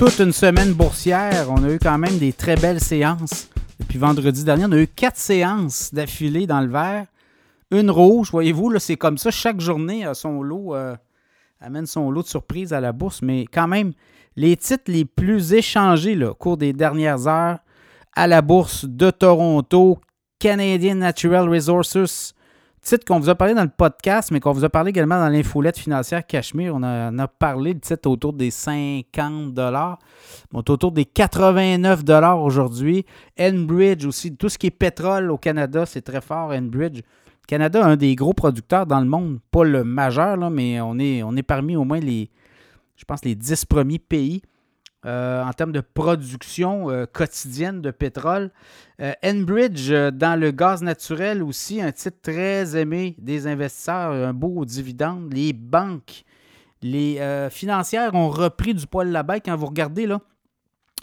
[0.00, 1.48] toute une semaine boursière.
[1.50, 3.50] On a eu quand même des très belles séances.
[3.78, 7.04] Depuis vendredi dernier, on a eu quatre séances d'affilée dans le vert.
[7.70, 9.30] Une rouge, voyez-vous, c'est comme ça.
[9.30, 10.96] Chaque journée a son lot, euh,
[11.60, 13.20] amène son lot de surprises à la bourse.
[13.20, 13.92] Mais quand même,
[14.36, 17.58] les titres les plus échangés au cours des dernières heures
[18.14, 19.98] à la bourse de Toronto,
[20.38, 22.32] Canadian Natural Resources,
[22.82, 25.28] titre qu'on vous a parlé dans le podcast, mais qu'on vous a parlé également dans
[25.28, 26.74] l'infolette financière Cachemire.
[26.74, 29.98] On, a, parlé de titre autour des 50 dollars.
[30.52, 33.04] autour des 89 dollars aujourd'hui.
[33.38, 37.00] Enbridge aussi, tout ce qui est pétrole au Canada, c'est très fort, Enbridge.
[37.46, 41.22] Canada un des gros producteurs dans le monde, pas le majeur, là, mais on est,
[41.24, 42.30] on est parmi au moins les,
[42.96, 44.42] je pense, les 10 premiers pays
[45.06, 48.50] euh, en termes de production euh, quotidienne de pétrole.
[49.00, 54.62] Euh, Enbridge, dans le gaz naturel aussi, un titre très aimé des investisseurs, un beau
[54.66, 55.32] dividende.
[55.32, 56.24] Les banques,
[56.82, 57.18] les
[57.50, 60.20] financières ont repris du poil la bas Quand vous regardez, là,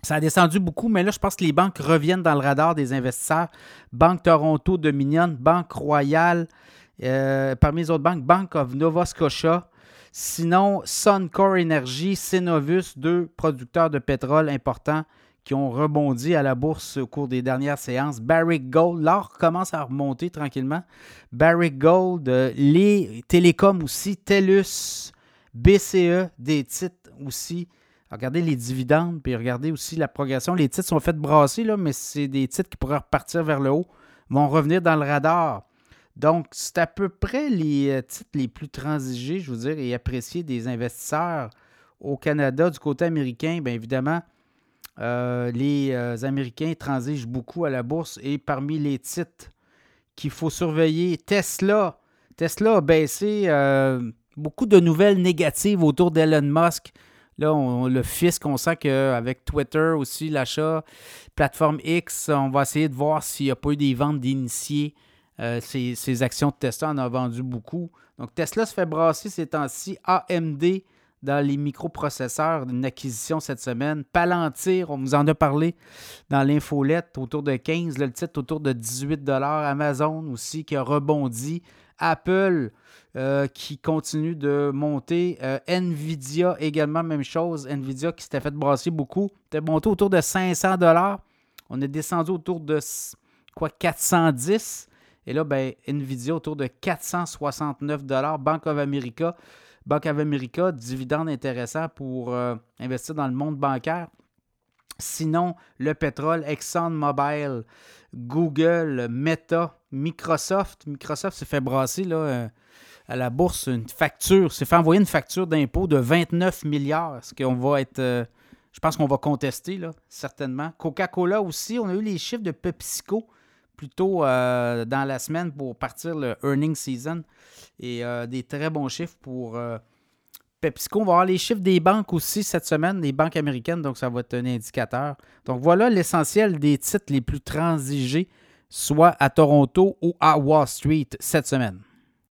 [0.04, 2.76] ça a descendu beaucoup, mais là, je pense que les banques reviennent dans le radar
[2.76, 3.48] des investisseurs.
[3.92, 6.48] Banque Toronto Dominion, Banque Royale,
[7.00, 9.67] parmi les autres banques, Bank of Nova Scotia,
[10.11, 15.03] Sinon, Suncor Energy, Cenovus, deux producteurs de pétrole importants
[15.47, 18.19] qui ont rebondi à la bourse au cours des dernières séances.
[18.19, 20.83] Barrick Gold, l'or commence à remonter tranquillement.
[21.31, 25.13] Barrick Gold, euh, les télécoms aussi, TELUS,
[25.53, 27.69] BCE, des titres aussi.
[28.11, 30.53] Regardez les dividendes, puis regardez aussi la progression.
[30.53, 33.69] Les titres sont faits brasser, là, mais c'est des titres qui pourraient repartir vers le
[33.69, 33.88] haut,
[34.30, 35.63] vont revenir dans le radar.
[36.18, 39.94] Donc, c'est à peu près les euh, titres les plus transigés, je veux dire, et
[39.94, 41.52] appréciés des investisseurs
[42.00, 42.72] au Canada.
[42.72, 44.23] Du côté américain, bien évidemment,
[44.98, 49.52] euh, les euh, Américains transigent beaucoup à la bourse et parmi les titres
[50.16, 52.00] qu'il faut surveiller, Tesla.
[52.36, 53.48] Tesla a baissé
[54.36, 56.94] beaucoup de nouvelles négatives autour d'Elon Musk.
[57.38, 60.83] Là, on, le fisc, on sent qu'avec Twitter aussi, l'achat,
[61.36, 64.95] plateforme X, on va essayer de voir s'il n'y a pas eu des ventes d'initiés
[65.39, 67.92] euh, ces, actions de Tesla en ont vendu beaucoup.
[68.17, 69.98] Donc, Tesla se fait brasser ces temps-ci.
[70.03, 70.64] AMD
[71.23, 74.03] dans les microprocesseurs, une acquisition cette semaine.
[74.03, 75.76] Palantir, on vous en a parlé
[76.30, 81.64] dans l'infolette, autour de 15, le titre autour de 18 Amazon aussi qui a rebondi.
[81.99, 82.71] Apple
[83.15, 85.37] euh, qui continue de monter.
[85.42, 87.67] Euh, Nvidia également, même chose.
[87.67, 89.30] Nvidia qui s'était fait brasser beaucoup.
[89.45, 90.76] C'était monté autour de 500
[91.70, 92.80] On est descendu autour de
[93.55, 94.87] quoi 410
[95.27, 98.05] et là, ben, Nvidia autour de 469
[98.39, 99.36] Bank of America.
[99.86, 104.08] Bank of America, dividende intéressant pour euh, investir dans le monde bancaire.
[104.99, 107.64] Sinon, le pétrole, ExxonMobil,
[108.15, 110.88] Google, Meta, Microsoft.
[110.88, 112.48] Microsoft s'est fait brasser là, euh,
[113.08, 117.23] à la bourse une facture, s'est fait envoyer une facture d'impôt de 29 milliards.
[117.23, 117.99] Ce qu'on va être.
[117.99, 118.26] Euh,
[118.71, 120.71] je pense qu'on va contester, là, certainement.
[120.77, 123.27] Coca-Cola aussi, on a eu les chiffres de PepsiCo
[123.77, 127.23] plutôt euh, dans la semaine pour partir le earning season
[127.80, 129.77] et euh, des très bons chiffres pour euh,
[130.60, 131.00] PepsiCo.
[131.00, 134.10] On va avoir les chiffres des banques aussi cette semaine, des banques américaines, donc ça
[134.10, 135.15] va être un indicateur.
[135.45, 138.27] Donc voilà l'essentiel des titres les plus transigés,
[138.68, 141.80] soit à Toronto ou à Wall Street cette semaine.